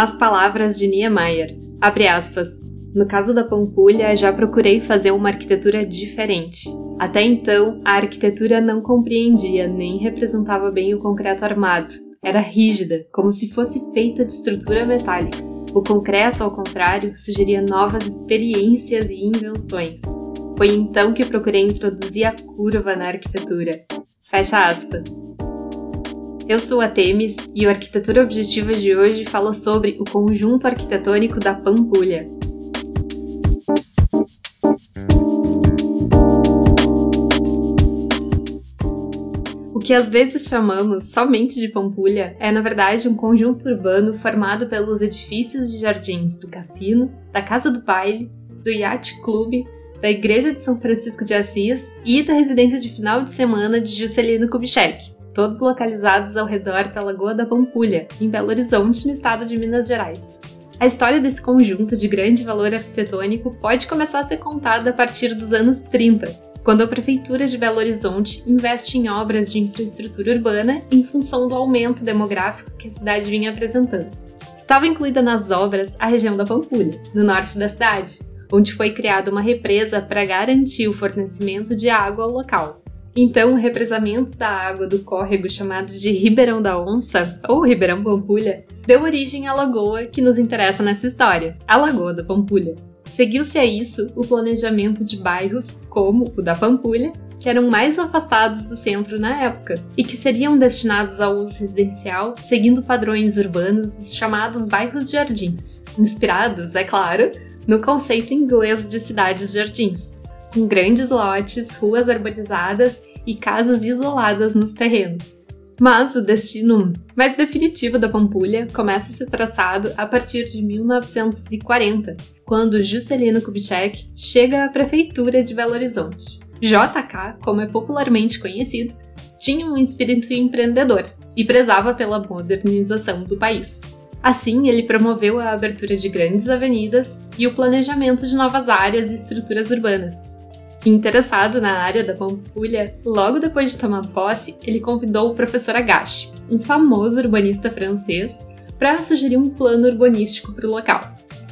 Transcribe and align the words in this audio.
nas 0.00 0.14
palavras 0.14 0.78
de 0.78 0.88
Niemeyer, 0.88 1.58
abre 1.78 2.08
aspas, 2.08 2.48
no 2.94 3.06
caso 3.06 3.34
da 3.34 3.44
Pampulha, 3.44 4.16
já 4.16 4.32
procurei 4.32 4.80
fazer 4.80 5.10
uma 5.10 5.28
arquitetura 5.28 5.84
diferente. 5.84 6.66
Até 6.98 7.22
então, 7.22 7.82
a 7.84 7.96
arquitetura 7.96 8.62
não 8.62 8.80
compreendia 8.80 9.68
nem 9.68 9.98
representava 9.98 10.70
bem 10.70 10.94
o 10.94 10.98
concreto 10.98 11.44
armado. 11.44 11.92
Era 12.24 12.40
rígida, 12.40 13.04
como 13.12 13.30
se 13.30 13.50
fosse 13.50 13.92
feita 13.92 14.24
de 14.24 14.32
estrutura 14.32 14.86
metálica. 14.86 15.36
O 15.74 15.82
concreto, 15.82 16.42
ao 16.42 16.50
contrário, 16.50 17.14
sugeria 17.14 17.62
novas 17.68 18.06
experiências 18.06 19.04
e 19.10 19.22
invenções. 19.22 20.00
Foi 20.56 20.68
então 20.68 21.12
que 21.12 21.26
procurei 21.26 21.64
introduzir 21.64 22.24
a 22.24 22.34
curva 22.56 22.96
na 22.96 23.08
arquitetura. 23.08 23.72
Fecha 24.22 24.66
aspas. 24.66 25.04
Eu 26.50 26.58
sou 26.58 26.80
a 26.80 26.88
Temis 26.88 27.36
e 27.54 27.64
o 27.64 27.68
Arquitetura 27.68 28.24
Objetiva 28.24 28.72
de 28.72 28.92
hoje 28.92 29.24
fala 29.24 29.54
sobre 29.54 29.96
o 30.00 30.04
conjunto 30.04 30.66
arquitetônico 30.66 31.38
da 31.38 31.54
Pampulha. 31.54 32.26
O 39.72 39.78
que 39.78 39.94
às 39.94 40.10
vezes 40.10 40.48
chamamos 40.48 41.12
somente 41.12 41.54
de 41.60 41.68
Pampulha 41.68 42.36
é, 42.40 42.50
na 42.50 42.60
verdade, 42.60 43.08
um 43.08 43.14
conjunto 43.14 43.68
urbano 43.68 44.12
formado 44.14 44.66
pelos 44.66 45.00
edifícios 45.00 45.70
de 45.70 45.78
jardins 45.78 46.36
do 46.36 46.48
cassino, 46.48 47.12
da 47.32 47.42
Casa 47.42 47.70
do 47.70 47.80
Baile, 47.80 48.28
do 48.64 48.70
Yacht 48.70 49.22
Clube, 49.22 49.62
da 50.02 50.10
Igreja 50.10 50.52
de 50.52 50.60
São 50.60 50.76
Francisco 50.80 51.24
de 51.24 51.32
Assis 51.32 51.96
e 52.04 52.24
da 52.24 52.34
residência 52.34 52.80
de 52.80 52.88
final 52.88 53.22
de 53.22 53.32
semana 53.32 53.80
de 53.80 53.94
Juscelino 53.94 54.50
Kubitschek, 54.50 55.19
todos 55.34 55.60
localizados 55.60 56.36
ao 56.36 56.46
redor 56.46 56.88
da 56.88 57.02
Lagoa 57.02 57.34
da 57.34 57.46
Pampulha, 57.46 58.06
em 58.20 58.28
Belo 58.28 58.48
Horizonte, 58.48 59.06
no 59.06 59.12
estado 59.12 59.44
de 59.44 59.58
Minas 59.58 59.86
Gerais. 59.86 60.38
A 60.78 60.86
história 60.86 61.20
desse 61.20 61.42
conjunto 61.42 61.96
de 61.96 62.08
grande 62.08 62.42
valor 62.42 62.72
arquitetônico 62.72 63.54
pode 63.60 63.86
começar 63.86 64.20
a 64.20 64.24
ser 64.24 64.38
contada 64.38 64.90
a 64.90 64.92
partir 64.92 65.34
dos 65.34 65.52
anos 65.52 65.80
30, 65.80 66.26
quando 66.64 66.82
a 66.82 66.88
Prefeitura 66.88 67.46
de 67.46 67.58
Belo 67.58 67.78
Horizonte 67.78 68.42
investe 68.46 68.96
em 68.96 69.08
obras 69.08 69.52
de 69.52 69.58
infraestrutura 69.58 70.32
urbana 70.32 70.82
em 70.90 71.02
função 71.02 71.48
do 71.48 71.54
aumento 71.54 72.04
demográfico 72.04 72.70
que 72.78 72.88
a 72.88 72.92
cidade 72.92 73.28
vinha 73.28 73.50
apresentando. 73.50 74.10
Estava 74.56 74.86
incluída 74.86 75.22
nas 75.22 75.50
obras 75.50 75.96
a 75.98 76.06
região 76.06 76.36
da 76.36 76.44
Pampulha, 76.44 77.00
no 77.14 77.24
norte 77.24 77.58
da 77.58 77.68
cidade, 77.68 78.20
onde 78.52 78.72
foi 78.72 78.92
criada 78.92 79.30
uma 79.30 79.40
represa 79.40 80.00
para 80.00 80.24
garantir 80.24 80.88
o 80.88 80.92
fornecimento 80.92 81.74
de 81.74 81.88
água 81.88 82.24
ao 82.24 82.30
local. 82.30 82.79
Então, 83.22 83.52
o 83.52 83.54
represamento 83.54 84.34
da 84.34 84.48
água 84.48 84.86
do 84.86 85.00
córrego 85.00 85.46
chamado 85.46 85.92
de 85.92 86.10
Ribeirão 86.10 86.62
da 86.62 86.80
Onça, 86.80 87.38
ou 87.46 87.62
Ribeirão 87.62 88.02
Pampulha, 88.02 88.64
deu 88.86 89.02
origem 89.02 89.46
à 89.46 89.52
lagoa 89.52 90.06
que 90.06 90.22
nos 90.22 90.38
interessa 90.38 90.82
nessa 90.82 91.06
história, 91.06 91.54
a 91.68 91.76
Lagoa 91.76 92.14
da 92.14 92.24
Pampulha. 92.24 92.76
Seguiu-se 93.04 93.58
a 93.58 93.64
isso 93.66 94.10
o 94.16 94.26
planejamento 94.26 95.04
de 95.04 95.18
bairros 95.18 95.72
como 95.90 96.32
o 96.34 96.40
da 96.40 96.54
Pampulha, 96.54 97.12
que 97.38 97.46
eram 97.46 97.68
mais 97.68 97.98
afastados 97.98 98.62
do 98.62 98.74
centro 98.74 99.20
na 99.20 99.42
época 99.42 99.74
e 99.98 100.02
que 100.02 100.16
seriam 100.16 100.56
destinados 100.56 101.20
ao 101.20 101.36
uso 101.36 101.60
residencial, 101.60 102.34
seguindo 102.38 102.82
padrões 102.82 103.36
urbanos 103.36 103.90
dos 103.90 104.14
chamados 104.14 104.66
bairros 104.66 105.10
jardins, 105.10 105.84
inspirados, 105.98 106.74
é 106.74 106.84
claro, 106.84 107.30
no 107.66 107.82
conceito 107.82 108.32
inglês 108.32 108.88
de 108.88 108.98
cidades-jardins, 108.98 110.18
com 110.54 110.66
grandes 110.66 111.10
lotes, 111.10 111.76
ruas 111.76 112.08
arborizadas 112.08 113.09
e 113.26 113.34
casas 113.34 113.84
isoladas 113.84 114.54
nos 114.54 114.72
terrenos. 114.72 115.46
Mas 115.80 116.14
o 116.14 116.22
destino 116.22 116.92
mais 117.16 117.34
definitivo 117.34 117.98
da 117.98 118.08
Pampulha 118.08 118.66
começa 118.72 119.10
a 119.10 119.14
ser 119.14 119.26
traçado 119.26 119.90
a 119.96 120.06
partir 120.06 120.44
de 120.44 120.62
1940, 120.62 122.16
quando 122.44 122.82
Juscelino 122.82 123.40
Kubitschek 123.40 124.06
chega 124.14 124.64
à 124.64 124.68
prefeitura 124.68 125.42
de 125.42 125.54
Belo 125.54 125.72
Horizonte. 125.72 126.38
JK, 126.60 127.42
como 127.42 127.62
é 127.62 127.66
popularmente 127.66 128.38
conhecido, 128.38 128.94
tinha 129.38 129.64
um 129.64 129.78
espírito 129.78 130.30
empreendedor 130.34 131.04
e 131.34 131.46
prezava 131.46 131.94
pela 131.94 132.20
modernização 132.20 133.22
do 133.22 133.38
país. 133.38 133.80
Assim, 134.22 134.68
ele 134.68 134.82
promoveu 134.82 135.40
a 135.40 135.52
abertura 135.52 135.96
de 135.96 136.10
grandes 136.10 136.48
avenidas 136.50 137.24
e 137.38 137.46
o 137.46 137.54
planejamento 137.54 138.26
de 138.26 138.36
novas 138.36 138.68
áreas 138.68 139.10
e 139.10 139.14
estruturas 139.14 139.70
urbanas. 139.70 140.39
Interessado 140.84 141.60
na 141.60 141.78
área 141.78 142.02
da 142.02 142.14
Pampulha, 142.14 142.98
logo 143.04 143.38
depois 143.38 143.72
de 143.72 143.78
tomar 143.78 144.06
posse, 144.06 144.56
ele 144.66 144.80
convidou 144.80 145.30
o 145.30 145.34
professor 145.34 145.76
Agache, 145.76 146.32
um 146.50 146.58
famoso 146.58 147.20
urbanista 147.20 147.70
francês, 147.70 148.48
para 148.78 149.02
sugerir 149.02 149.36
um 149.36 149.50
plano 149.50 149.86
urbanístico 149.86 150.54
para 150.54 150.66
o 150.66 150.70
local. 150.70 151.02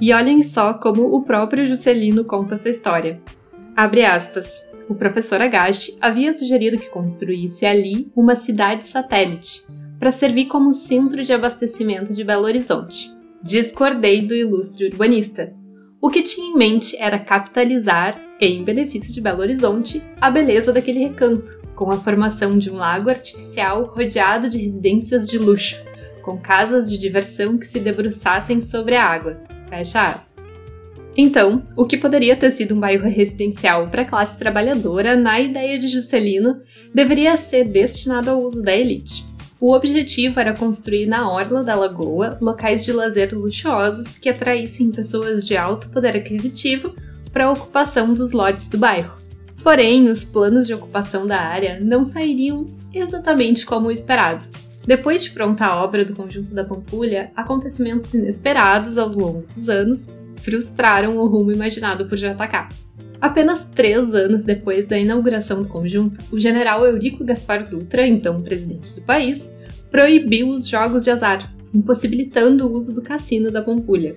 E 0.01 0.15
olhem 0.15 0.41
só 0.41 0.73
como 0.73 1.15
o 1.15 1.23
próprio 1.25 1.67
Juscelino 1.67 2.25
conta 2.25 2.55
essa 2.55 2.71
história. 2.71 3.21
Abre 3.77 4.05
aspas. 4.05 4.67
O 4.89 4.95
professor 4.95 5.43
Agache 5.43 5.99
havia 6.01 6.33
sugerido 6.33 6.79
que 6.79 6.89
construísse 6.89 7.67
ali 7.67 8.11
uma 8.17 8.35
cidade 8.35 8.87
satélite, 8.87 9.63
para 9.99 10.11
servir 10.11 10.47
como 10.47 10.73
centro 10.73 11.23
de 11.23 11.35
abastecimento 11.35 12.15
de 12.15 12.25
Belo 12.25 12.45
Horizonte. 12.45 13.13
Discordei 13.43 14.27
do 14.27 14.35
ilustre 14.35 14.87
urbanista. 14.87 15.53
O 16.01 16.09
que 16.09 16.23
tinha 16.23 16.51
em 16.51 16.57
mente 16.57 16.97
era 16.97 17.19
capitalizar, 17.19 18.19
em 18.41 18.63
benefício 18.63 19.13
de 19.13 19.21
Belo 19.21 19.41
Horizonte, 19.41 20.03
a 20.21 20.31
beleza 20.31 20.73
daquele 20.73 21.01
recanto, 21.01 21.61
com 21.75 21.91
a 21.91 21.97
formação 21.97 22.57
de 22.57 22.71
um 22.71 22.77
lago 22.77 23.11
artificial 23.11 23.85
rodeado 23.85 24.49
de 24.49 24.59
residências 24.59 25.27
de 25.29 25.39
luxo, 25.39 25.83
com 26.23 26.39
casas 26.39 26.91
de 26.91 26.99
diversão 26.99 27.59
que 27.59 27.67
se 27.67 27.81
debruçassem 27.81 28.61
sobre 28.61 28.95
a 28.95 29.05
água. 29.05 29.39
Fecha 29.69 30.07
aspas. 30.07 30.65
Então, 31.17 31.65
o 31.77 31.85
que 31.85 31.97
poderia 31.97 32.37
ter 32.37 32.53
sido 32.53 32.77
um 32.77 32.81
bairro 32.81 33.09
residencial 33.09 33.89
para 33.89 34.03
a 34.03 34.05
classe 34.05 34.39
trabalhadora, 34.39 35.17
na 35.17 35.41
ideia 35.41 35.77
de 35.77 35.89
Juscelino, 35.89 36.63
deveria 36.95 37.37
ser 37.37 37.65
destinado 37.65 38.31
ao 38.31 38.41
uso 38.41 38.63
da 38.63 38.75
elite. 38.75 39.27
O 39.61 39.73
objetivo 39.75 40.39
era 40.39 40.55
construir 40.55 41.07
na 41.07 41.29
orla 41.29 41.65
da 41.65 41.75
lagoa 41.75 42.39
locais 42.41 42.85
de 42.85 42.93
lazer 42.93 43.37
luxuosos 43.37 44.17
que 44.17 44.29
atraíssem 44.29 44.93
pessoas 44.93 45.45
de 45.45 45.57
alto 45.57 45.91
poder 45.91 46.17
aquisitivo 46.17 46.95
para 47.33 47.47
a 47.47 47.53
ocupação 47.53 48.13
dos 48.13 48.33
lotes 48.33 48.69
do 48.69 48.79
bairro. 48.79 49.19
Porém, 49.63 50.09
os 50.09 50.25
planos 50.25 50.67
de 50.67 50.75
ocupação 50.75 51.27
da 51.27 51.41
área 51.41 51.79
não 51.81 52.05
sairiam 52.05 52.67
exatamente 52.93 53.67
como 53.67 53.89
o 53.89 53.93
esperado. 53.93 54.47
Depois 54.87 55.23
de 55.23 55.31
pronta 55.31 55.67
a 55.67 55.85
obra 55.85 56.05
do 56.05 56.15
conjunto 56.15 56.55
da 56.55 56.65
Pampulha, 56.65 57.31
acontecimentos 57.37 58.15
inesperados 58.15 58.97
ao 58.97 59.09
longo 59.09 59.47
dos 59.47 59.69
anos 59.69 60.11
frustraram 60.37 61.19
o 61.19 61.27
rumo 61.27 61.53
imaginado 61.53 62.07
por 62.07 62.17
JK. 62.17 62.69
Apenas 63.21 63.65
três 63.67 64.15
anos 64.15 64.45
depois 64.45 64.87
da 64.87 64.97
inauguração 64.97 65.61
do 65.61 65.69
conjunto, 65.69 66.23
o 66.31 66.39
general 66.39 66.87
Eurico 66.87 67.25
Gaspar 67.25 67.69
Dutra, 67.69 68.07
então 68.07 68.41
presidente 68.43 68.95
do 68.95 69.03
país, 69.03 69.53
proibiu 69.91 70.49
os 70.49 70.69
jogos 70.69 71.03
de 71.03 71.11
azar, 71.11 71.53
impossibilitando 71.75 72.67
o 72.67 72.73
uso 72.73 72.95
do 72.95 73.03
cassino 73.03 73.51
da 73.51 73.61
Pampulha. 73.61 74.17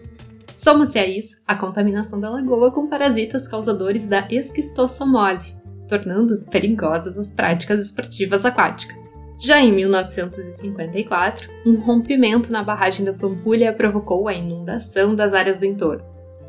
Soma-se 0.63 0.99
a 0.99 1.07
isso 1.07 1.41
a 1.47 1.55
contaminação 1.55 2.19
da 2.19 2.29
lagoa 2.29 2.71
com 2.71 2.85
parasitas 2.85 3.47
causadores 3.47 4.07
da 4.07 4.27
esquistossomose, 4.29 5.55
tornando 5.89 6.45
perigosas 6.51 7.17
as 7.17 7.31
práticas 7.31 7.87
esportivas 7.87 8.45
aquáticas. 8.45 9.01
Já 9.39 9.59
em 9.59 9.73
1954, 9.73 11.49
um 11.65 11.79
rompimento 11.79 12.51
na 12.51 12.61
barragem 12.61 13.03
da 13.03 13.11
Pampulha 13.11 13.73
provocou 13.73 14.27
a 14.27 14.35
inundação 14.35 15.15
das 15.15 15.33
áreas 15.33 15.57
do 15.57 15.65
entorno. 15.65 16.05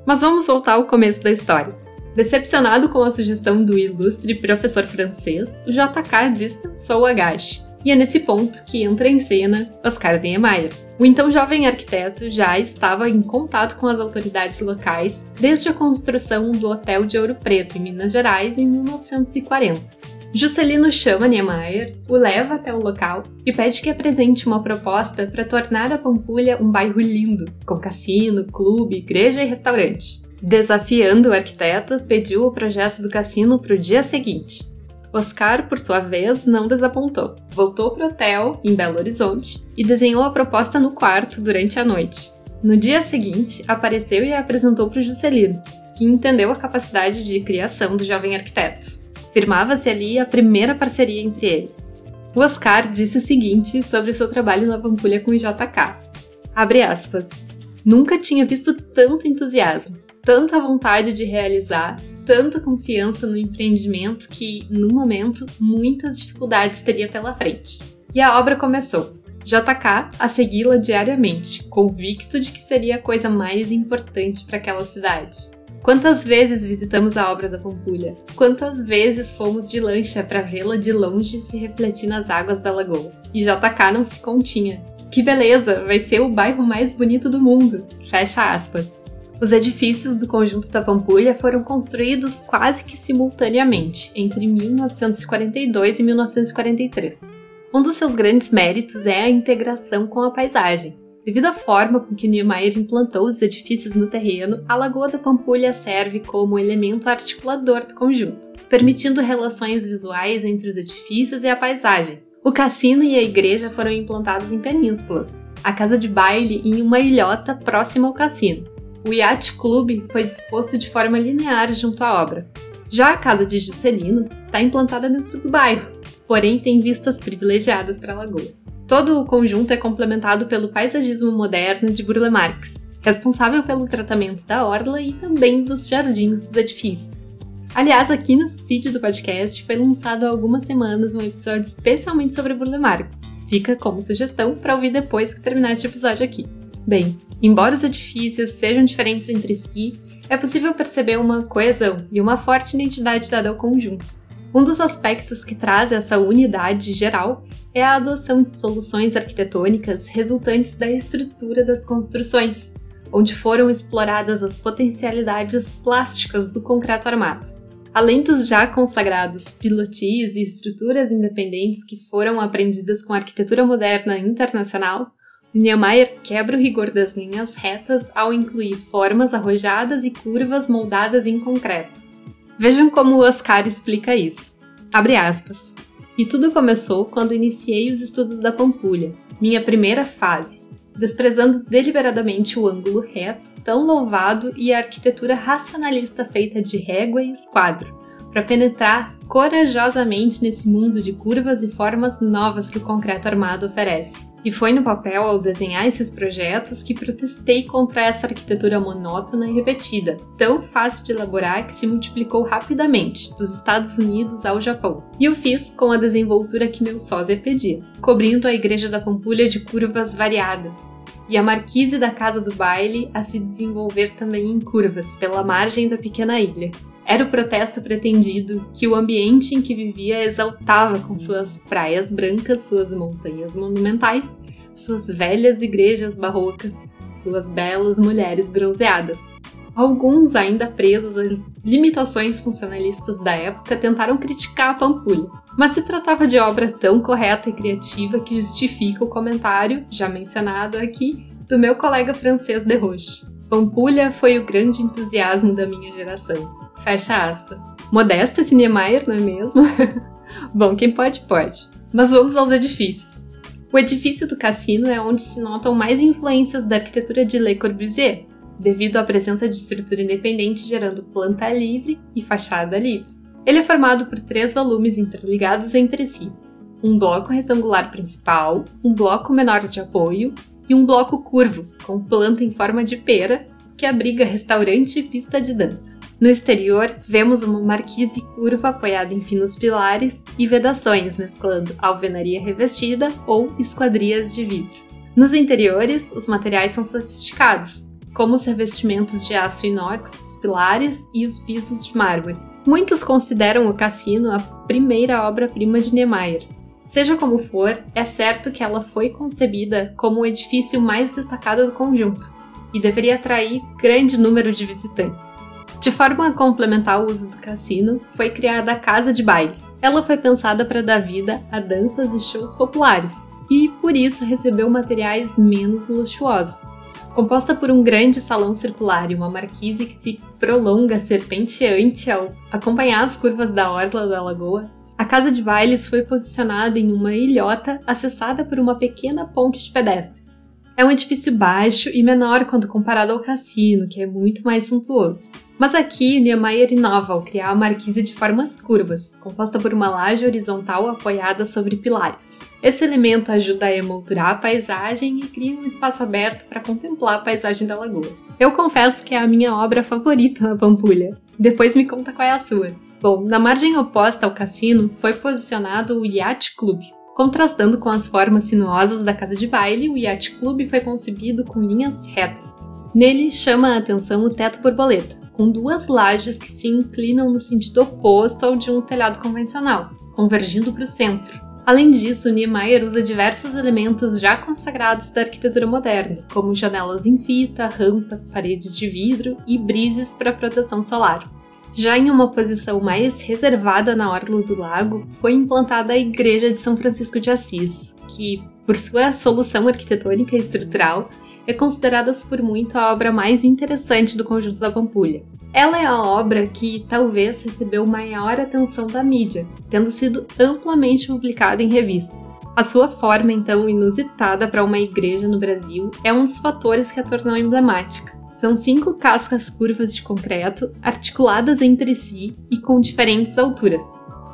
Mas 0.06 0.20
vamos 0.20 0.46
voltar 0.46 0.74
ao 0.74 0.86
começo 0.86 1.22
da 1.22 1.30
história. 1.30 1.74
Decepcionado 2.14 2.90
com 2.90 3.02
a 3.02 3.10
sugestão 3.10 3.64
do 3.64 3.78
ilustre 3.78 4.34
professor 4.34 4.84
francês, 4.84 5.62
o 5.66 5.70
JK 5.70 6.34
dispensou 6.34 7.06
Agache. 7.06 7.62
E 7.84 7.90
é 7.90 7.96
nesse 7.96 8.20
ponto 8.20 8.64
que 8.64 8.82
entra 8.82 9.08
em 9.08 9.18
cena 9.18 9.72
Oscar 9.84 10.20
Niemeyer. 10.20 10.70
O 10.98 11.04
então 11.04 11.30
jovem 11.30 11.66
arquiteto 11.66 12.30
já 12.30 12.58
estava 12.58 13.08
em 13.08 13.20
contato 13.20 13.76
com 13.78 13.86
as 13.86 13.98
autoridades 13.98 14.60
locais 14.60 15.28
desde 15.40 15.68
a 15.68 15.72
construção 15.72 16.52
do 16.52 16.70
Hotel 16.70 17.04
de 17.04 17.18
Ouro 17.18 17.34
Preto, 17.34 17.76
em 17.76 17.80
Minas 17.80 18.12
Gerais, 18.12 18.56
em 18.56 18.66
1940. 18.66 20.02
Juscelino 20.34 20.90
chama 20.90 21.28
Niemeyer, 21.28 21.94
o 22.08 22.16
leva 22.16 22.54
até 22.54 22.72
o 22.72 22.80
local 22.80 23.24
e 23.44 23.52
pede 23.52 23.82
que 23.82 23.90
apresente 23.90 24.46
uma 24.46 24.62
proposta 24.62 25.26
para 25.26 25.44
tornar 25.44 25.92
a 25.92 25.98
Pampulha 25.98 26.56
um 26.58 26.70
bairro 26.70 27.00
lindo, 27.00 27.52
com 27.66 27.78
cassino, 27.78 28.46
clube, 28.46 28.96
igreja 28.96 29.42
e 29.42 29.46
restaurante. 29.46 30.22
Desafiando 30.40 31.28
o 31.28 31.32
arquiteto, 31.32 32.02
pediu 32.04 32.44
o 32.44 32.52
projeto 32.52 33.02
do 33.02 33.10
cassino 33.10 33.58
para 33.58 33.74
o 33.74 33.78
dia 33.78 34.02
seguinte. 34.02 34.71
Oscar, 35.12 35.68
por 35.68 35.78
sua 35.78 36.00
vez, 36.00 36.44
não 36.46 36.66
desapontou. 36.66 37.36
Voltou 37.50 37.90
para 37.90 38.06
o 38.06 38.08
hotel, 38.08 38.60
em 38.64 38.74
Belo 38.74 38.98
Horizonte, 38.98 39.62
e 39.76 39.84
desenhou 39.84 40.22
a 40.22 40.30
proposta 40.30 40.80
no 40.80 40.92
quarto 40.92 41.40
durante 41.40 41.78
a 41.78 41.84
noite. 41.84 42.32
No 42.62 42.76
dia 42.76 43.02
seguinte, 43.02 43.62
apareceu 43.68 44.24
e 44.24 44.32
a 44.32 44.38
apresentou 44.38 44.88
para 44.88 45.02
Juscelino, 45.02 45.62
que 45.96 46.04
entendeu 46.04 46.50
a 46.50 46.56
capacidade 46.56 47.24
de 47.24 47.40
criação 47.40 47.96
do 47.96 48.04
jovem 48.04 48.34
arquiteto. 48.34 49.02
Firmava-se 49.32 49.90
ali 49.90 50.18
a 50.18 50.24
primeira 50.24 50.74
parceria 50.74 51.22
entre 51.22 51.46
eles. 51.46 52.02
O 52.34 52.40
Oscar 52.40 52.90
disse 52.90 53.18
o 53.18 53.20
seguinte 53.20 53.82
sobre 53.82 54.12
seu 54.12 54.28
trabalho 54.28 54.66
na 54.66 54.78
Pampulha 54.78 55.20
com 55.20 55.32
o 55.32 55.36
JK. 55.36 55.94
Abre 56.54 56.82
aspas. 56.82 57.44
Nunca 57.84 58.18
tinha 58.18 58.46
visto 58.46 58.74
tanto 58.74 59.26
entusiasmo, 59.26 59.98
tanta 60.22 60.58
vontade 60.58 61.12
de 61.12 61.24
realizar, 61.24 61.96
tanta 62.24 62.60
confiança 62.60 63.26
no 63.26 63.36
empreendimento 63.36 64.28
que, 64.28 64.66
no 64.70 64.88
momento, 64.88 65.46
muitas 65.58 66.20
dificuldades 66.20 66.80
teria 66.80 67.08
pela 67.08 67.34
frente. 67.34 67.80
E 68.14 68.20
a 68.20 68.38
obra 68.38 68.56
começou. 68.56 69.20
JK 69.44 70.10
a 70.18 70.28
segui-la 70.28 70.76
diariamente, 70.76 71.64
convicto 71.64 72.38
de 72.38 72.52
que 72.52 72.60
seria 72.60 72.96
a 72.96 73.02
coisa 73.02 73.28
mais 73.28 73.72
importante 73.72 74.44
para 74.44 74.56
aquela 74.56 74.84
cidade. 74.84 75.50
Quantas 75.82 76.24
vezes 76.24 76.64
visitamos 76.64 77.16
a 77.16 77.30
obra 77.32 77.48
da 77.48 77.58
Pampulha? 77.58 78.16
Quantas 78.36 78.84
vezes 78.84 79.32
fomos 79.32 79.68
de 79.68 79.80
lancha 79.80 80.22
para 80.22 80.40
vê-la 80.40 80.76
de 80.76 80.92
longe 80.92 81.40
se 81.40 81.58
refletir 81.58 82.06
nas 82.06 82.30
águas 82.30 82.60
da 82.60 82.70
lagoa? 82.70 83.10
E 83.34 83.42
JK 83.42 83.92
não 83.92 84.04
se 84.04 84.20
continha. 84.20 84.80
Que 85.10 85.22
beleza! 85.22 85.82
Vai 85.84 85.98
ser 85.98 86.20
o 86.20 86.28
bairro 86.28 86.64
mais 86.64 86.92
bonito 86.92 87.28
do 87.28 87.40
mundo! 87.40 87.84
Fecha 88.08 88.54
aspas. 88.54 89.02
Os 89.42 89.50
edifícios 89.50 90.14
do 90.14 90.28
conjunto 90.28 90.70
da 90.70 90.80
Pampulha 90.80 91.34
foram 91.34 91.64
construídos 91.64 92.42
quase 92.42 92.84
que 92.84 92.96
simultaneamente, 92.96 94.12
entre 94.14 94.46
1942 94.46 95.98
e 95.98 96.02
1943. 96.04 97.34
Um 97.74 97.82
dos 97.82 97.96
seus 97.96 98.14
grandes 98.14 98.52
méritos 98.52 99.04
é 99.04 99.22
a 99.22 99.28
integração 99.28 100.06
com 100.06 100.20
a 100.20 100.30
paisagem. 100.30 100.96
Devido 101.26 101.46
à 101.46 101.52
forma 101.52 101.98
com 101.98 102.14
que 102.14 102.28
Niemeyer 102.28 102.78
implantou 102.78 103.26
os 103.26 103.42
edifícios 103.42 103.94
no 103.94 104.08
terreno, 104.08 104.64
a 104.68 104.76
Lagoa 104.76 105.08
da 105.08 105.18
Pampulha 105.18 105.72
serve 105.72 106.20
como 106.20 106.56
elemento 106.56 107.08
articulador 107.08 107.84
do 107.84 107.96
conjunto, 107.96 108.48
permitindo 108.68 109.20
relações 109.20 109.84
visuais 109.84 110.44
entre 110.44 110.68
os 110.68 110.76
edifícios 110.76 111.42
e 111.42 111.48
a 111.48 111.56
paisagem. 111.56 112.22
O 112.44 112.52
cassino 112.52 113.02
e 113.02 113.16
a 113.16 113.22
igreja 113.22 113.68
foram 113.68 113.90
implantados 113.90 114.52
em 114.52 114.60
penínsulas, 114.60 115.42
a 115.64 115.72
casa 115.72 115.98
de 115.98 116.06
baile 116.06 116.62
em 116.64 116.80
uma 116.80 117.00
ilhota 117.00 117.56
próxima 117.56 118.06
ao 118.06 118.14
cassino, 118.14 118.70
o 119.06 119.12
Yacht 119.12 119.54
Club 119.54 120.02
foi 120.10 120.24
disposto 120.24 120.78
de 120.78 120.88
forma 120.88 121.18
linear 121.18 121.72
junto 121.74 122.02
à 122.02 122.22
obra. 122.22 122.46
Já 122.90 123.12
a 123.12 123.16
casa 123.16 123.46
de 123.46 123.58
Juscelino 123.58 124.28
está 124.40 124.60
implantada 124.60 125.08
dentro 125.08 125.40
do 125.40 125.50
bairro, 125.50 125.90
porém 126.26 126.58
tem 126.58 126.80
vistas 126.80 127.18
privilegiadas 127.18 127.98
para 127.98 128.12
a 128.12 128.16
lagoa. 128.16 128.46
Todo 128.86 129.20
o 129.20 129.24
conjunto 129.24 129.72
é 129.72 129.76
complementado 129.76 130.46
pelo 130.46 130.68
paisagismo 130.68 131.32
moderno 131.32 131.90
de 131.90 132.02
Burle 132.02 132.30
Marx, 132.30 132.92
responsável 133.00 133.62
pelo 133.62 133.88
tratamento 133.88 134.46
da 134.46 134.66
orla 134.66 135.00
e 135.00 135.12
também 135.14 135.64
dos 135.64 135.88
jardins 135.88 136.42
dos 136.42 136.54
edifícios. 136.54 137.32
Aliás, 137.74 138.10
aqui 138.10 138.36
no 138.36 138.50
feed 138.50 138.90
do 138.90 139.00
podcast 139.00 139.64
foi 139.64 139.76
lançado 139.76 140.26
há 140.26 140.28
algumas 140.28 140.64
semanas 140.64 141.14
um 141.14 141.22
episódio 141.22 141.62
especialmente 141.62 142.34
sobre 142.34 142.52
Burle 142.52 142.76
Marx. 142.76 143.18
Fica 143.48 143.74
como 143.74 144.02
sugestão 144.02 144.54
para 144.54 144.74
ouvir 144.74 144.90
depois 144.90 145.32
que 145.32 145.40
terminar 145.40 145.72
este 145.72 145.86
episódio 145.86 146.24
aqui. 146.24 146.46
Bem, 146.86 147.20
embora 147.40 147.74
os 147.74 147.84
edifícios 147.84 148.50
sejam 148.50 148.84
diferentes 148.84 149.28
entre 149.28 149.54
si, 149.54 150.00
é 150.28 150.36
possível 150.36 150.74
perceber 150.74 151.18
uma 151.18 151.44
coesão 151.44 152.06
e 152.10 152.20
uma 152.20 152.36
forte 152.36 152.74
identidade 152.74 153.30
dada 153.30 153.48
ao 153.48 153.56
conjunto. 153.56 154.06
Um 154.54 154.62
dos 154.62 154.80
aspectos 154.80 155.44
que 155.44 155.54
traz 155.54 155.92
essa 155.92 156.18
unidade 156.18 156.92
geral 156.92 157.44
é 157.74 157.82
a 157.82 157.96
adoção 157.96 158.42
de 158.42 158.50
soluções 158.50 159.16
arquitetônicas 159.16 160.08
resultantes 160.08 160.74
da 160.74 160.90
estrutura 160.90 161.64
das 161.64 161.86
construções, 161.86 162.74
onde 163.10 163.34
foram 163.34 163.70
exploradas 163.70 164.42
as 164.42 164.58
potencialidades 164.58 165.72
plásticas 165.72 166.52
do 166.52 166.60
concreto 166.60 167.08
armado. 167.08 167.48
Além 167.94 168.22
dos 168.22 168.46
já 168.46 168.66
consagrados 168.66 169.52
pilotis 169.52 170.34
e 170.34 170.42
estruturas 170.42 171.10
independentes 171.10 171.84
que 171.84 171.96
foram 172.08 172.40
aprendidas 172.40 173.04
com 173.04 173.12
a 173.12 173.16
arquitetura 173.16 173.66
moderna 173.66 174.18
internacional, 174.18 175.12
Niemeyer 175.54 176.20
quebra 176.22 176.56
o 176.56 176.60
rigor 176.60 176.90
das 176.90 177.14
linhas 177.14 177.54
retas 177.54 178.10
ao 178.14 178.32
incluir 178.32 178.74
formas 178.74 179.34
arrojadas 179.34 180.02
e 180.02 180.10
curvas 180.10 180.68
moldadas 180.70 181.26
em 181.26 181.38
concreto. 181.38 182.00
Vejam 182.58 182.88
como 182.88 183.16
o 183.16 183.20
Oscar 183.20 183.66
explica 183.66 184.16
isso. 184.16 184.58
Abre 184.92 185.16
aspas. 185.16 185.74
E 186.16 186.24
tudo 186.24 186.52
começou 186.52 187.04
quando 187.04 187.34
iniciei 187.34 187.90
os 187.90 188.00
estudos 188.00 188.38
da 188.38 188.52
Pampulha, 188.52 189.12
minha 189.40 189.62
primeira 189.62 190.04
fase, 190.04 190.62
desprezando 190.96 191.64
deliberadamente 191.64 192.58
o 192.58 192.68
ângulo 192.68 193.00
reto, 193.00 193.50
tão 193.62 193.84
louvado, 193.84 194.52
e 194.56 194.72
a 194.72 194.78
arquitetura 194.78 195.34
racionalista 195.34 196.24
feita 196.24 196.62
de 196.62 196.76
régua 196.76 197.22
e 197.22 197.32
esquadro, 197.32 197.98
para 198.30 198.42
penetrar 198.42 199.18
corajosamente 199.26 200.42
nesse 200.42 200.68
mundo 200.68 201.02
de 201.02 201.12
curvas 201.12 201.62
e 201.62 201.68
formas 201.70 202.20
novas 202.20 202.70
que 202.70 202.78
o 202.78 202.82
concreto 202.82 203.28
armado 203.28 203.66
oferece. 203.66 204.31
E 204.44 204.50
foi 204.50 204.72
no 204.72 204.82
papel, 204.82 205.22
ao 205.22 205.40
desenhar 205.40 205.86
esses 205.86 206.12
projetos, 206.12 206.82
que 206.82 206.94
protestei 206.94 207.64
contra 207.64 208.02
essa 208.02 208.26
arquitetura 208.26 208.80
monótona 208.80 209.48
e 209.48 209.52
repetida, 209.52 210.16
tão 210.36 210.60
fácil 210.60 211.04
de 211.04 211.12
elaborar 211.12 211.66
que 211.66 211.72
se 211.72 211.86
multiplicou 211.86 212.42
rapidamente, 212.42 213.30
dos 213.36 213.54
Estados 213.54 213.98
Unidos 213.98 214.44
ao 214.44 214.60
Japão. 214.60 215.04
E 215.18 215.28
o 215.28 215.34
fiz 215.34 215.70
com 215.70 215.92
a 215.92 215.96
desenvoltura 215.96 216.66
que 216.66 216.82
meu 216.82 216.98
sósia 216.98 217.36
pedia, 217.36 217.84
cobrindo 218.00 218.48
a 218.48 218.52
igreja 218.52 218.88
da 218.88 219.00
Pampulha 219.00 219.48
de 219.48 219.60
curvas 219.60 220.14
variadas, 220.14 220.96
e 221.28 221.36
a 221.36 221.42
marquise 221.42 221.98
da 221.98 222.10
casa 222.10 222.40
do 222.40 222.54
baile 222.54 223.10
a 223.14 223.22
se 223.22 223.38
desenvolver 223.38 224.10
também 224.10 224.50
em 224.50 224.60
curvas 224.60 225.16
pela 225.16 225.44
margem 225.44 225.88
da 225.88 225.96
pequena 225.96 226.40
ilha. 226.40 226.70
Era 227.04 227.24
o 227.24 227.30
protesto 227.30 227.80
pretendido 227.80 228.66
que 228.72 228.86
o 228.86 228.94
ambiente 228.94 229.54
em 229.54 229.62
que 229.62 229.74
vivia 229.74 230.24
exaltava 230.24 230.98
com 231.00 231.18
suas 231.18 231.58
praias 231.58 232.12
brancas, 232.12 232.62
suas 232.62 232.92
montanhas 232.92 233.56
monumentais, 233.56 234.40
suas 234.74 235.08
velhas 235.08 235.60
igrejas 235.62 236.16
barrocas, 236.16 236.84
suas 237.10 237.50
belas 237.50 237.98
mulheres 237.98 238.48
bronzeadas. 238.48 239.36
Alguns, 239.74 240.36
ainda 240.36 240.66
presos 240.66 241.16
às 241.16 241.56
limitações 241.64 242.40
funcionalistas 242.40 243.18
da 243.18 243.32
época, 243.32 243.74
tentaram 243.74 244.18
criticar 244.18 244.70
a 244.70 244.74
Pampulha, 244.74 245.26
mas 245.56 245.70
se 245.72 245.82
tratava 245.82 246.26
de 246.26 246.38
obra 246.38 246.68
tão 246.68 247.00
correta 247.00 247.48
e 247.48 247.54
criativa 247.54 248.20
que 248.20 248.36
justifica 248.36 249.02
o 249.02 249.08
comentário, 249.08 249.86
já 249.90 250.08
mencionado 250.10 250.76
aqui, 250.76 251.24
do 251.48 251.58
meu 251.58 251.76
colega 251.76 252.12
francês 252.12 252.64
de 252.64 252.76
Roche. 252.76 253.26
Pampulha 253.48 254.10
foi 254.10 254.38
o 254.38 254.46
grande 254.46 254.82
entusiasmo 254.82 255.54
da 255.54 255.66
minha 255.66 255.92
geração. 255.92 256.61
Fecha 256.76 257.26
aspas. 257.26 257.60
Modesto 257.92 258.40
esse 258.40 258.54
Niemeyer, 258.54 259.04
não 259.06 259.14
é 259.14 259.20
mesmo? 259.20 259.62
Bom, 260.54 260.74
quem 260.74 260.92
pode, 260.92 261.20
pode. 261.20 261.68
Mas 261.92 262.10
vamos 262.10 262.36
aos 262.36 262.50
edifícios. 262.50 263.28
O 263.72 263.78
edifício 263.78 264.28
do 264.28 264.36
cassino 264.36 264.88
é 264.88 265.00
onde 265.00 265.22
se 265.22 265.40
notam 265.40 265.74
mais 265.74 266.00
influências 266.00 266.64
da 266.64 266.76
arquitetura 266.76 267.24
de 267.24 267.38
Le 267.38 267.54
Corbusier, 267.54 268.22
devido 268.60 268.96
à 268.96 269.04
presença 269.04 269.48
de 269.48 269.56
estrutura 269.56 270.02
independente 270.02 270.66
gerando 270.66 271.02
planta 271.02 271.48
livre 271.52 271.98
e 272.14 272.22
fachada 272.22 272.78
livre. 272.78 273.10
Ele 273.44 273.58
é 273.58 273.62
formado 273.62 274.06
por 274.06 274.20
três 274.20 274.54
volumes 274.54 274.98
interligados 274.98 275.74
entre 275.74 276.06
si: 276.06 276.30
um 276.82 276.98
bloco 276.98 277.32
retangular 277.32 277.90
principal, 277.90 278.64
um 278.84 278.92
bloco 278.92 279.32
menor 279.32 279.60
de 279.66 279.80
apoio 279.80 280.34
e 280.68 280.74
um 280.74 280.86
bloco 280.86 281.22
curvo, 281.22 281.68
com 281.84 281.98
planta 281.98 282.44
em 282.44 282.50
forma 282.50 282.84
de 282.84 282.96
pera, 282.96 283.46
que 283.76 283.86
abriga 283.86 284.24
restaurante 284.24 284.98
e 284.98 285.02
pista 285.02 285.40
de 285.40 285.54
dança. 285.54 286.01
No 286.22 286.28
exterior, 286.28 286.88
vemos 287.04 287.42
uma 287.42 287.58
marquise 287.58 288.22
curva 288.36 288.68
apoiada 288.68 289.12
em 289.12 289.20
finos 289.20 289.58
pilares 289.58 290.24
e 290.38 290.46
vedações 290.46 291.18
mesclando 291.18 291.74
alvenaria 291.78 292.40
revestida 292.40 293.12
ou 293.26 293.52
esquadrias 293.58 294.32
de 294.32 294.44
vidro. 294.44 294.70
Nos 295.16 295.34
interiores, 295.34 296.12
os 296.14 296.28
materiais 296.28 296.70
são 296.70 296.84
sofisticados, 296.84 297.88
como 298.14 298.36
os 298.36 298.46
revestimentos 298.46 299.26
de 299.26 299.34
aço 299.34 299.66
inox 299.66 300.12
dos 300.12 300.36
pilares 300.36 301.08
e 301.12 301.26
os 301.26 301.40
pisos 301.40 301.86
de 301.86 301.98
mármore. 301.98 302.38
Muitos 302.64 303.02
consideram 303.02 303.66
o 303.66 303.74
cassino 303.74 304.30
a 304.30 304.38
primeira 304.38 305.26
obra-prima 305.26 305.80
de 305.80 305.92
Niemeyer. 305.92 306.46
Seja 306.84 307.16
como 307.16 307.40
for, 307.40 307.82
é 307.96 308.04
certo 308.04 308.52
que 308.52 308.62
ela 308.62 308.80
foi 308.80 309.10
concebida 309.10 309.92
como 309.96 310.20
o 310.20 310.26
edifício 310.26 310.80
mais 310.80 311.10
destacado 311.10 311.66
do 311.66 311.72
conjunto 311.72 312.32
e 312.72 312.80
deveria 312.80 313.16
atrair 313.16 313.60
grande 313.80 314.16
número 314.16 314.52
de 314.52 314.64
visitantes. 314.64 315.50
De 315.82 315.90
forma 315.90 316.28
a 316.28 316.32
complementar 316.32 317.02
o 317.02 317.10
uso 317.10 317.28
do 317.28 317.38
cassino, 317.38 318.00
foi 318.10 318.30
criada 318.30 318.70
a 318.70 318.78
Casa 318.78 319.12
de 319.12 319.20
Baile. 319.20 319.56
Ela 319.80 320.00
foi 320.00 320.16
pensada 320.16 320.64
para 320.64 320.80
dar 320.80 321.00
vida 321.00 321.40
a 321.50 321.58
danças 321.58 322.14
e 322.14 322.20
shows 322.20 322.54
populares, 322.54 323.28
e 323.50 323.68
por 323.80 323.96
isso 323.96 324.24
recebeu 324.24 324.70
materiais 324.70 325.36
menos 325.36 325.88
luxuosos. 325.88 326.78
Composta 327.16 327.52
por 327.52 327.68
um 327.68 327.82
grande 327.82 328.20
salão 328.20 328.54
circular 328.54 329.10
e 329.10 329.16
uma 329.16 329.28
marquise 329.28 329.84
que 329.84 329.94
se 329.94 330.20
prolonga 330.38 331.00
serpenteante 331.00 332.08
ao 332.12 332.32
acompanhar 332.52 333.02
as 333.02 333.16
curvas 333.16 333.52
da 333.52 333.68
orla 333.72 334.06
da 334.06 334.22
lagoa, 334.22 334.70
a 334.96 335.04
casa 335.04 335.32
de 335.32 335.42
bailes 335.42 335.88
foi 335.88 336.02
posicionada 336.02 336.78
em 336.78 336.92
uma 336.92 337.12
ilhota 337.12 337.80
acessada 337.84 338.44
por 338.44 338.60
uma 338.60 338.76
pequena 338.76 339.26
ponte 339.26 339.58
de 339.58 339.72
pedestres. 339.72 340.41
É 340.76 340.84
um 340.84 340.90
edifício 340.90 341.36
baixo 341.36 341.90
e 341.92 342.02
menor 342.02 342.46
quando 342.46 342.66
comparado 342.66 343.12
ao 343.12 343.20
cassino, 343.20 343.86
que 343.88 344.00
é 344.00 344.06
muito 344.06 344.42
mais 344.42 344.68
suntuoso. 344.68 345.30
Mas 345.58 345.74
aqui, 345.74 346.18
Niemeyer 346.18 346.72
inova 346.72 347.12
ao 347.12 347.22
criar 347.22 347.50
a 347.50 347.54
marquise 347.54 348.02
de 348.02 348.14
formas 348.14 348.60
curvas, 348.60 349.14
composta 349.20 349.60
por 349.60 349.72
uma 349.74 349.88
laje 349.88 350.26
horizontal 350.26 350.88
apoiada 350.88 351.44
sobre 351.44 351.76
pilares. 351.76 352.40
Esse 352.62 352.84
elemento 352.84 353.30
ajuda 353.30 353.66
a 353.66 353.76
emoldurar 353.76 354.30
a 354.30 354.34
paisagem 354.34 355.20
e 355.20 355.28
cria 355.28 355.54
um 355.54 355.62
espaço 355.62 356.02
aberto 356.02 356.46
para 356.46 356.62
contemplar 356.62 357.16
a 357.16 357.22
paisagem 357.22 357.66
da 357.66 357.78
lagoa. 357.78 358.08
Eu 358.40 358.52
confesso 358.52 359.04
que 359.04 359.14
é 359.14 359.18
a 359.18 359.28
minha 359.28 359.54
obra 359.54 359.82
favorita 359.82 360.48
na 360.48 360.56
Pampulha. 360.56 361.16
Depois 361.38 361.76
me 361.76 361.86
conta 361.86 362.12
qual 362.12 362.26
é 362.26 362.32
a 362.32 362.38
sua. 362.38 362.68
Bom, 363.00 363.24
na 363.24 363.38
margem 363.38 363.76
oposta 363.76 364.26
ao 364.26 364.32
cassino 364.32 364.88
foi 364.88 365.12
posicionado 365.12 366.00
o 366.00 366.06
Yacht 366.06 366.56
Club, 366.56 366.80
Contrastando 367.14 367.78
com 367.78 367.90
as 367.90 368.08
formas 368.08 368.44
sinuosas 368.44 369.02
da 369.02 369.12
casa 369.12 369.36
de 369.36 369.46
baile, 369.46 369.90
o 369.90 369.98
Yacht 369.98 370.38
Club 370.38 370.64
foi 370.64 370.80
concebido 370.80 371.44
com 371.44 371.60
linhas 371.60 372.06
retas. 372.06 372.50
Nele 372.94 373.30
chama 373.30 373.74
a 373.74 373.76
atenção 373.76 374.24
o 374.24 374.30
teto 374.30 374.60
borboleta, 374.62 375.16
com 375.34 375.50
duas 375.50 375.88
lajes 375.88 376.38
que 376.38 376.50
se 376.50 376.68
inclinam 376.68 377.30
no 377.30 377.38
sentido 377.38 377.82
oposto 377.82 378.46
ao 378.46 378.56
de 378.56 378.70
um 378.70 378.80
telhado 378.80 379.18
convencional, 379.18 379.90
convergindo 380.14 380.72
para 380.72 380.84
o 380.84 380.86
centro. 380.86 381.38
Além 381.66 381.90
disso, 381.90 382.32
Niemeyer 382.32 382.82
usa 382.82 383.02
diversos 383.02 383.54
elementos 383.54 384.18
já 384.18 384.36
consagrados 384.36 385.10
da 385.10 385.20
arquitetura 385.20 385.66
moderna, 385.66 386.24
como 386.32 386.54
janelas 386.54 387.04
em 387.04 387.18
fita, 387.18 387.66
rampas, 387.66 388.26
paredes 388.26 388.76
de 388.76 388.88
vidro 388.88 389.36
e 389.46 389.58
brises 389.58 390.14
para 390.14 390.32
proteção 390.32 390.82
solar. 390.82 391.30
Já 391.74 391.96
em 391.96 392.10
uma 392.10 392.30
posição 392.30 392.80
mais 392.80 393.22
reservada 393.22 393.96
na 393.96 394.12
orla 394.12 394.42
do 394.42 394.58
lago, 394.58 395.06
foi 395.08 395.32
implantada 395.32 395.94
a 395.94 395.98
Igreja 395.98 396.50
de 396.50 396.60
São 396.60 396.76
Francisco 396.76 397.18
de 397.18 397.30
Assis, 397.30 397.96
que, 398.08 398.42
por 398.66 398.76
sua 398.76 399.12
solução 399.12 399.66
arquitetônica 399.66 400.36
e 400.36 400.38
estrutural, 400.38 401.08
é 401.46 401.52
considerada 401.52 402.12
por 402.28 402.42
muito 402.42 402.76
a 402.76 402.92
obra 402.92 403.10
mais 403.10 403.42
interessante 403.42 404.16
do 404.16 404.24
conjunto 404.24 404.58
da 404.58 404.70
Pampulha. 404.70 405.24
Ela 405.54 405.80
é 405.80 405.84
a 405.84 406.02
obra 406.02 406.46
que 406.46 406.86
talvez 406.88 407.42
recebeu 407.42 407.86
maior 407.86 408.40
atenção 408.40 408.86
da 408.86 409.02
mídia, 409.02 409.46
tendo 409.68 409.90
sido 409.90 410.26
amplamente 410.38 411.06
publicada 411.06 411.62
em 411.62 411.68
revistas. 411.68 412.38
A 412.54 412.62
sua 412.62 412.88
forma, 412.88 413.32
então, 413.32 413.68
inusitada 413.68 414.46
para 414.46 414.64
uma 414.64 414.78
igreja 414.78 415.26
no 415.26 415.38
Brasil 415.38 415.90
é 416.04 416.12
um 416.12 416.24
dos 416.24 416.38
fatores 416.38 416.92
que 416.92 417.00
a 417.00 417.02
tornou 417.02 417.36
emblemática. 417.36 418.21
São 418.42 418.56
cinco 418.56 418.94
cascas 418.94 419.48
curvas 419.48 419.94
de 419.94 420.02
concreto, 420.02 420.74
articuladas 420.82 421.62
entre 421.62 421.94
si 421.94 422.36
e 422.50 422.58
com 422.58 422.80
diferentes 422.80 423.38
alturas. 423.38 423.84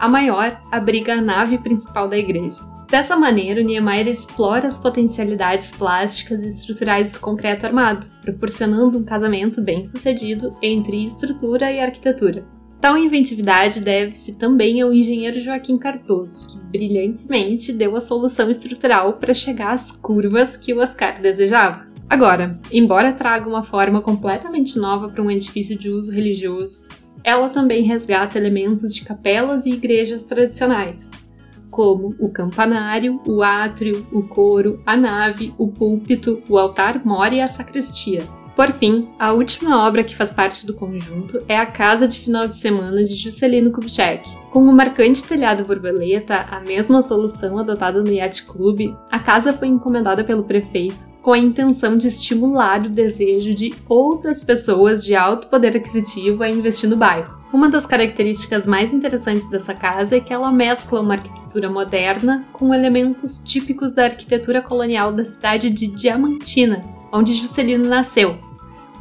A 0.00 0.08
maior 0.08 0.62
abriga 0.72 1.12
a 1.12 1.20
nave 1.20 1.58
principal 1.58 2.08
da 2.08 2.16
igreja. 2.16 2.58
Dessa 2.90 3.18
maneira, 3.18 3.60
o 3.60 3.64
Niemeyer 3.64 4.08
explora 4.08 4.66
as 4.66 4.78
potencialidades 4.78 5.74
plásticas 5.74 6.42
e 6.42 6.48
estruturais 6.48 7.12
do 7.12 7.20
concreto 7.20 7.66
armado, 7.66 8.10
proporcionando 8.22 8.96
um 8.96 9.04
casamento 9.04 9.60
bem 9.60 9.84
sucedido 9.84 10.56
entre 10.62 11.04
estrutura 11.04 11.70
e 11.70 11.78
arquitetura. 11.78 12.46
Tal 12.80 12.96
inventividade 12.96 13.82
deve-se 13.82 14.38
também 14.38 14.80
ao 14.80 14.90
engenheiro 14.90 15.42
Joaquim 15.42 15.76
Cardoso, 15.76 16.48
que 16.48 16.64
brilhantemente 16.64 17.74
deu 17.74 17.94
a 17.94 18.00
solução 18.00 18.48
estrutural 18.48 19.14
para 19.14 19.34
chegar 19.34 19.72
às 19.72 19.92
curvas 19.92 20.56
que 20.56 20.72
o 20.72 20.80
Oscar 20.80 21.20
desejava. 21.20 21.87
Agora, 22.08 22.58
embora 22.72 23.12
traga 23.12 23.48
uma 23.48 23.62
forma 23.62 24.00
completamente 24.00 24.78
nova 24.78 25.08
para 25.10 25.22
um 25.22 25.30
edifício 25.30 25.78
de 25.78 25.90
uso 25.90 26.14
religioso, 26.14 26.88
ela 27.22 27.50
também 27.50 27.82
resgata 27.82 28.38
elementos 28.38 28.94
de 28.94 29.02
capelas 29.02 29.66
e 29.66 29.70
igrejas 29.70 30.24
tradicionais, 30.24 31.28
como 31.70 32.14
o 32.18 32.30
campanário, 32.30 33.20
o 33.28 33.42
átrio, 33.42 34.06
o 34.10 34.22
coro, 34.22 34.82
a 34.86 34.96
nave, 34.96 35.54
o 35.58 35.68
púlpito, 35.68 36.42
o 36.48 36.56
altar-mor 36.56 37.30
e 37.32 37.42
a 37.42 37.46
sacristia. 37.46 38.37
Por 38.58 38.72
fim, 38.72 39.08
a 39.20 39.32
última 39.32 39.86
obra 39.86 40.02
que 40.02 40.16
faz 40.16 40.32
parte 40.32 40.66
do 40.66 40.74
conjunto 40.74 41.40
é 41.46 41.56
a 41.56 41.64
Casa 41.64 42.08
de 42.08 42.18
Final 42.18 42.48
de 42.48 42.56
Semana 42.56 43.04
de 43.04 43.14
Juscelino 43.14 43.70
Kubitschek. 43.70 44.28
Com 44.50 44.64
o 44.64 44.72
marcante 44.72 45.22
telhado 45.22 45.64
borboleta, 45.64 46.44
a 46.50 46.58
mesma 46.58 47.00
solução 47.04 47.56
adotada 47.56 48.02
no 48.02 48.10
Yacht 48.10 48.46
Club, 48.46 48.96
a 49.12 49.20
casa 49.20 49.52
foi 49.52 49.68
encomendada 49.68 50.24
pelo 50.24 50.42
prefeito 50.42 51.06
com 51.22 51.34
a 51.34 51.38
intenção 51.38 51.96
de 51.96 52.08
estimular 52.08 52.84
o 52.84 52.90
desejo 52.90 53.54
de 53.54 53.72
outras 53.88 54.42
pessoas 54.42 55.04
de 55.04 55.14
alto 55.14 55.46
poder 55.46 55.76
aquisitivo 55.76 56.42
a 56.42 56.50
investir 56.50 56.90
no 56.90 56.96
bairro. 56.96 57.38
Uma 57.52 57.68
das 57.68 57.86
características 57.86 58.66
mais 58.66 58.92
interessantes 58.92 59.48
dessa 59.48 59.72
casa 59.72 60.16
é 60.16 60.20
que 60.20 60.32
ela 60.32 60.50
mescla 60.50 61.00
uma 61.00 61.14
arquitetura 61.14 61.70
moderna 61.70 62.44
com 62.52 62.74
elementos 62.74 63.38
típicos 63.38 63.92
da 63.92 64.06
arquitetura 64.06 64.60
colonial 64.60 65.12
da 65.12 65.24
cidade 65.24 65.70
de 65.70 65.86
Diamantina, 65.86 66.80
onde 67.12 67.34
Juscelino 67.34 67.88
nasceu, 67.88 68.47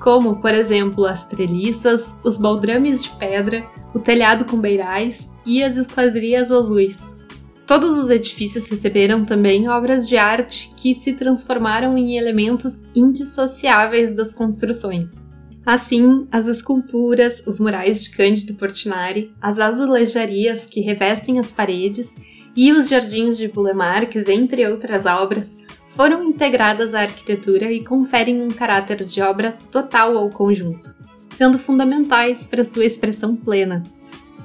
como, 0.08 0.38
por 0.38 0.54
exemplo, 0.54 1.06
as 1.06 1.28
treliças, 1.28 2.16
os 2.24 2.38
baldrames 2.38 3.04
de 3.04 3.10
pedra, 3.18 3.68
o 3.94 4.00
telhado 4.00 4.46
com 4.46 4.58
beirais 4.58 5.36
e 5.46 5.62
as 5.62 5.76
esquadrias 5.76 6.50
azuis. 6.50 7.18
Todos 7.66 8.00
os 8.00 8.10
edifícios 8.10 8.70
receberam 8.70 9.26
também 9.26 9.68
obras 9.68 10.08
de 10.08 10.16
arte 10.16 10.74
que 10.78 10.96
se 10.96 11.12
transformaram 11.12 11.98
em 11.98 12.16
elementos 12.16 12.86
indissociáveis 12.96 14.16
das 14.16 14.34
construções. 14.34 15.30
Assim, 15.66 16.26
as 16.32 16.48
esculturas, 16.48 17.44
os 17.46 17.60
murais 17.60 18.02
de 18.02 18.12
Cândido 18.12 18.54
Portinari, 18.54 19.34
as 19.42 19.60
azulejarias 19.60 20.66
que 20.66 20.80
revestem 20.80 21.38
as 21.38 21.52
paredes 21.52 22.16
e 22.56 22.72
os 22.72 22.88
jardins 22.88 23.38
de 23.38 23.50
Bulemarques, 23.50 24.30
entre 24.30 24.66
outras 24.72 25.06
obras, 25.06 25.58
foram 25.98 26.24
integradas 26.26 26.94
à 26.94 27.02
arquitetura 27.02 27.72
e 27.72 27.84
conferem 27.84 28.40
um 28.44 28.50
caráter 28.50 28.98
de 28.98 29.20
obra 29.20 29.58
total 29.72 30.16
ao 30.16 30.30
conjunto, 30.30 30.94
sendo 31.28 31.58
fundamentais 31.58 32.46
para 32.46 32.64
sua 32.64 32.86
expressão 32.86 33.36
plena. 33.36 33.82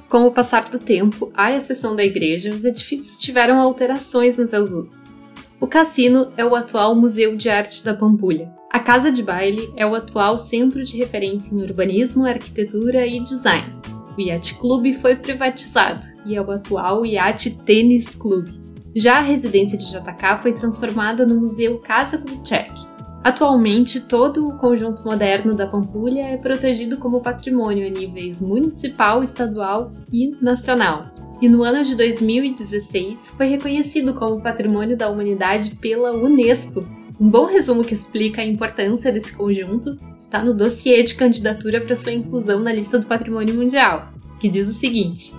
Com 0.09 0.25
o 0.25 0.31
passar 0.31 0.67
do 0.67 0.79
tempo, 0.79 1.29
à 1.35 1.51
exceção 1.51 1.95
da 1.95 2.03
igreja, 2.03 2.49
os 2.49 2.65
edifícios 2.65 3.21
tiveram 3.21 3.59
alterações 3.59 4.35
nos 4.35 4.49
seus 4.49 4.71
usos. 4.71 5.19
O 5.61 5.67
cassino 5.67 6.33
é 6.35 6.43
o 6.43 6.55
atual 6.55 6.95
Museu 6.95 7.37
de 7.37 7.49
Arte 7.49 7.85
da 7.85 7.93
Pampulha. 7.93 8.51
A 8.71 8.79
Casa 8.79 9.11
de 9.11 9.21
Baile 9.21 9.71
é 9.77 9.85
o 9.85 9.93
atual 9.93 10.39
centro 10.39 10.83
de 10.83 10.97
referência 10.97 11.53
em 11.53 11.61
urbanismo, 11.61 12.25
arquitetura 12.25 13.05
e 13.05 13.23
design. 13.23 13.79
O 14.17 14.19
Yacht 14.19 14.55
Club 14.55 14.91
foi 14.95 15.17
privatizado 15.17 16.03
e 16.25 16.35
é 16.35 16.41
o 16.41 16.49
atual 16.49 17.05
Yacht 17.05 17.59
Tênis 17.63 18.15
Club. 18.15 18.62
Já 18.95 19.17
a 19.17 19.21
residência 19.21 19.77
de 19.77 19.85
JK 19.85 20.41
foi 20.41 20.53
transformada 20.53 21.25
no 21.25 21.39
Museu 21.39 21.79
Casa 21.79 22.17
Kubitschek, 22.17 22.93
Atualmente, 23.23 24.01
todo 24.01 24.45
o 24.45 24.57
conjunto 24.57 25.05
moderno 25.05 25.55
da 25.55 25.65
Pampulha 25.65 26.23
é 26.23 26.35
protegido 26.35 26.97
como 26.97 27.21
patrimônio 27.21 27.87
a 27.87 27.89
níveis 27.89 28.41
municipal, 28.41 29.23
estadual 29.23 29.93
e 30.11 30.35
nacional. 30.41 31.05
E 31.41 31.47
no 31.47 31.63
ano 31.63 31.83
de 31.83 31.95
2016 31.95 33.29
foi 33.37 33.47
reconhecido 33.47 34.13
como 34.13 34.41
Patrimônio 34.41 34.97
da 34.97 35.09
Humanidade 35.09 35.73
pela 35.75 36.13
Unesco. 36.13 36.85
Um 37.17 37.29
bom 37.29 37.45
resumo 37.45 37.85
que 37.85 37.93
explica 37.93 38.41
a 38.41 38.45
importância 38.45 39.09
desse 39.09 39.33
conjunto 39.33 39.97
está 40.19 40.43
no 40.43 40.53
dossiê 40.53 41.01
de 41.01 41.15
candidatura 41.15 41.79
para 41.79 41.95
sua 41.95 42.11
inclusão 42.11 42.59
na 42.59 42.73
lista 42.73 42.99
do 42.99 43.07
Patrimônio 43.07 43.55
Mundial, 43.55 44.11
que 44.37 44.49
diz 44.49 44.67
o 44.67 44.73
seguinte: 44.73 45.33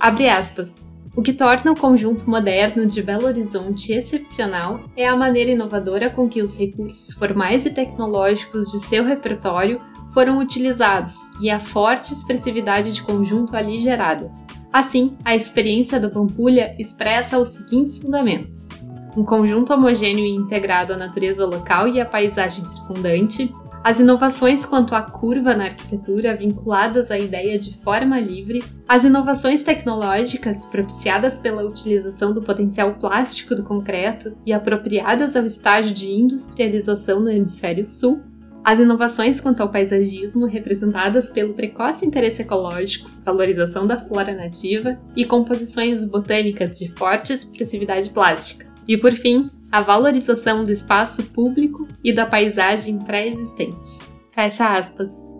abre 0.00 0.28
aspas. 0.28 0.89
O 1.16 1.22
que 1.22 1.32
torna 1.32 1.72
o 1.72 1.76
conjunto 1.76 2.30
moderno 2.30 2.86
de 2.86 3.02
Belo 3.02 3.26
Horizonte 3.26 3.92
excepcional 3.92 4.80
é 4.96 5.08
a 5.08 5.16
maneira 5.16 5.50
inovadora 5.50 6.08
com 6.08 6.28
que 6.28 6.40
os 6.40 6.56
recursos 6.56 7.12
formais 7.14 7.66
e 7.66 7.70
tecnológicos 7.70 8.70
de 8.70 8.78
seu 8.78 9.04
repertório 9.04 9.80
foram 10.14 10.38
utilizados 10.38 11.14
e 11.40 11.50
a 11.50 11.58
forte 11.58 12.12
expressividade 12.12 12.92
de 12.92 13.02
conjunto 13.02 13.56
ali 13.56 13.78
gerada. 13.80 14.30
Assim, 14.72 15.16
a 15.24 15.34
experiência 15.34 15.98
da 15.98 16.08
Pampulha 16.08 16.76
expressa 16.78 17.40
os 17.40 17.48
seguintes 17.48 17.98
fundamentos: 17.98 18.68
um 19.16 19.24
conjunto 19.24 19.72
homogêneo 19.72 20.24
e 20.24 20.36
integrado 20.36 20.92
à 20.92 20.96
natureza 20.96 21.44
local 21.44 21.88
e 21.88 22.00
à 22.00 22.04
paisagem 22.04 22.64
circundante, 22.64 23.52
as 23.82 23.98
inovações 23.98 24.66
quanto 24.66 24.94
à 24.94 25.00
curva 25.02 25.54
na 25.54 25.64
arquitetura 25.64 26.36
vinculadas 26.36 27.10
à 27.10 27.18
ideia 27.18 27.58
de 27.58 27.74
forma 27.78 28.20
livre, 28.20 28.62
as 28.86 29.04
inovações 29.04 29.62
tecnológicas 29.62 30.66
propiciadas 30.66 31.38
pela 31.38 31.64
utilização 31.64 32.34
do 32.34 32.42
potencial 32.42 32.94
plástico 32.94 33.54
do 33.54 33.64
concreto 33.64 34.36
e 34.44 34.52
apropriadas 34.52 35.34
ao 35.34 35.46
estágio 35.46 35.94
de 35.94 36.10
industrialização 36.10 37.20
no 37.20 37.30
hemisfério 37.30 37.86
sul, 37.86 38.20
as 38.62 38.78
inovações 38.78 39.40
quanto 39.40 39.62
ao 39.62 39.70
paisagismo 39.70 40.44
representadas 40.44 41.30
pelo 41.30 41.54
precoce 41.54 42.04
interesse 42.04 42.42
ecológico, 42.42 43.10
valorização 43.24 43.86
da 43.86 43.96
flora 43.96 44.34
nativa 44.34 44.98
e 45.16 45.24
composições 45.24 46.04
botânicas 46.04 46.78
de 46.78 46.92
forte 46.92 47.32
expressividade 47.32 48.10
plástica. 48.10 48.66
E 48.86 48.98
por 48.98 49.12
fim, 49.12 49.50
a 49.70 49.80
valorização 49.80 50.64
do 50.64 50.72
espaço 50.72 51.24
público 51.24 51.86
e 52.02 52.12
da 52.12 52.26
paisagem 52.26 52.98
pré-existente. 52.98 53.98
Fecha 54.30 54.76
aspas. 54.76 55.32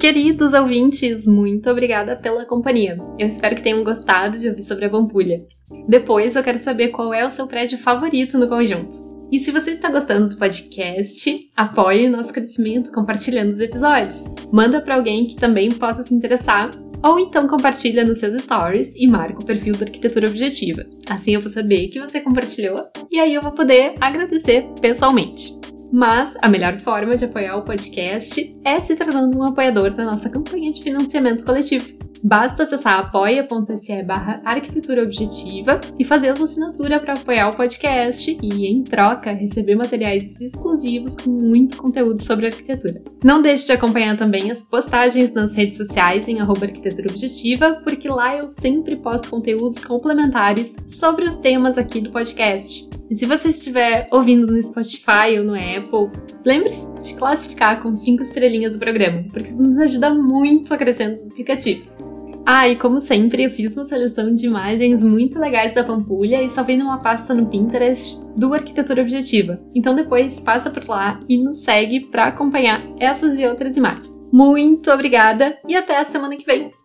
Queridos 0.00 0.52
ouvintes, 0.52 1.28
muito 1.28 1.70
obrigada 1.70 2.16
pela 2.16 2.44
companhia. 2.44 2.96
Eu 3.16 3.26
espero 3.26 3.54
que 3.54 3.62
tenham 3.62 3.84
gostado 3.84 4.36
de 4.36 4.48
ouvir 4.48 4.62
sobre 4.62 4.86
a 4.86 4.90
Pampulha. 4.90 5.46
Depois 5.86 6.34
eu 6.34 6.42
quero 6.42 6.58
saber 6.58 6.88
qual 6.88 7.14
é 7.14 7.24
o 7.24 7.30
seu 7.30 7.46
prédio 7.46 7.78
favorito 7.78 8.36
no 8.36 8.48
conjunto. 8.48 9.11
E 9.32 9.38
se 9.38 9.50
você 9.50 9.70
está 9.70 9.90
gostando 9.90 10.28
do 10.28 10.36
podcast, 10.36 11.46
apoie 11.56 12.06
o 12.06 12.10
nosso 12.10 12.34
crescimento 12.34 12.92
compartilhando 12.92 13.48
os 13.48 13.58
episódios. 13.58 14.24
Manda 14.52 14.82
para 14.82 14.96
alguém 14.96 15.26
que 15.26 15.36
também 15.36 15.70
possa 15.70 16.02
se 16.02 16.14
interessar 16.14 16.70
ou 17.02 17.18
então 17.18 17.48
compartilha 17.48 18.04
nos 18.04 18.18
seus 18.18 18.42
stories 18.42 18.94
e 18.94 19.08
marca 19.08 19.42
o 19.42 19.46
perfil 19.46 19.72
da 19.72 19.86
Arquitetura 19.86 20.28
Objetiva. 20.28 20.84
Assim 21.08 21.32
eu 21.34 21.40
vou 21.40 21.50
saber 21.50 21.88
que 21.88 21.98
você 21.98 22.20
compartilhou 22.20 22.76
e 23.10 23.18
aí 23.18 23.32
eu 23.32 23.40
vou 23.40 23.52
poder 23.52 23.94
agradecer 23.98 24.68
pessoalmente. 24.82 25.58
Mas 25.90 26.36
a 26.42 26.48
melhor 26.48 26.78
forma 26.78 27.16
de 27.16 27.24
apoiar 27.24 27.56
o 27.56 27.64
podcast 27.64 28.54
é 28.62 28.78
se 28.80 28.94
tornando 28.96 29.38
um 29.38 29.44
apoiador 29.44 29.94
da 29.94 30.04
nossa 30.04 30.28
campanha 30.28 30.70
de 30.70 30.82
financiamento 30.82 31.42
coletivo. 31.42 32.11
Basta 32.22 32.62
acessar 32.62 33.00
apoia.se 33.00 34.02
barra 34.04 34.40
arquitetura 34.44 35.02
objetiva 35.02 35.80
e 35.98 36.04
fazer 36.04 36.28
a 36.28 36.36
sua 36.36 36.44
assinatura 36.44 37.00
para 37.00 37.14
apoiar 37.14 37.48
o 37.48 37.56
podcast 37.56 38.38
e, 38.40 38.66
em 38.66 38.84
troca, 38.84 39.32
receber 39.32 39.74
materiais 39.74 40.40
exclusivos 40.40 41.16
com 41.16 41.30
muito 41.30 41.76
conteúdo 41.76 42.22
sobre 42.22 42.46
arquitetura. 42.46 43.02
Não 43.24 43.42
deixe 43.42 43.66
de 43.66 43.72
acompanhar 43.72 44.16
também 44.16 44.52
as 44.52 44.62
postagens 44.62 45.32
nas 45.32 45.56
redes 45.56 45.76
sociais 45.76 46.28
em 46.28 46.40
arquitetura 46.40 47.10
objetiva, 47.10 47.80
porque 47.82 48.08
lá 48.08 48.36
eu 48.36 48.46
sempre 48.46 48.96
posto 48.96 49.30
conteúdos 49.30 49.84
complementares 49.84 50.76
sobre 50.86 51.24
os 51.24 51.36
temas 51.36 51.76
aqui 51.76 52.00
do 52.00 52.12
podcast. 52.12 52.88
E 53.10 53.14
se 53.16 53.26
você 53.26 53.50
estiver 53.50 54.08
ouvindo 54.12 54.46
no 54.46 54.62
Spotify 54.62 55.38
ou 55.38 55.44
no 55.44 55.54
Apple, 55.54 56.10
lembre-se 56.46 56.88
de 57.00 57.14
classificar 57.14 57.82
com 57.82 57.94
5 57.94 58.22
estrelinhas 58.22 58.76
o 58.76 58.78
programa, 58.78 59.24
porque 59.30 59.48
isso 59.48 59.62
nos 59.62 59.76
ajuda 59.76 60.14
muito 60.14 60.72
a 60.72 60.78
crescer 60.78 61.08
nos 61.08 61.20
aplicativos. 61.22 62.11
Ah, 62.44 62.68
e 62.68 62.76
como 62.76 63.00
sempre, 63.00 63.44
eu 63.44 63.50
fiz 63.50 63.76
uma 63.76 63.84
seleção 63.84 64.34
de 64.34 64.46
imagens 64.46 65.04
muito 65.04 65.38
legais 65.38 65.72
da 65.72 65.84
Pampulha 65.84 66.42
e 66.42 66.50
salvei 66.50 66.76
numa 66.76 66.98
pasta 66.98 67.32
no 67.32 67.46
Pinterest 67.46 68.28
do 68.36 68.52
Arquitetura 68.52 69.02
Objetiva. 69.02 69.60
Então 69.74 69.94
depois 69.94 70.40
passa 70.40 70.68
por 70.68 70.84
lá 70.88 71.20
e 71.28 71.38
nos 71.38 71.58
segue 71.58 72.06
para 72.06 72.26
acompanhar 72.26 72.82
essas 72.98 73.38
e 73.38 73.46
outras 73.46 73.76
imagens. 73.76 74.12
Muito 74.32 74.90
obrigada 74.90 75.56
e 75.68 75.76
até 75.76 75.98
a 75.98 76.04
semana 76.04 76.36
que 76.36 76.46
vem! 76.46 76.81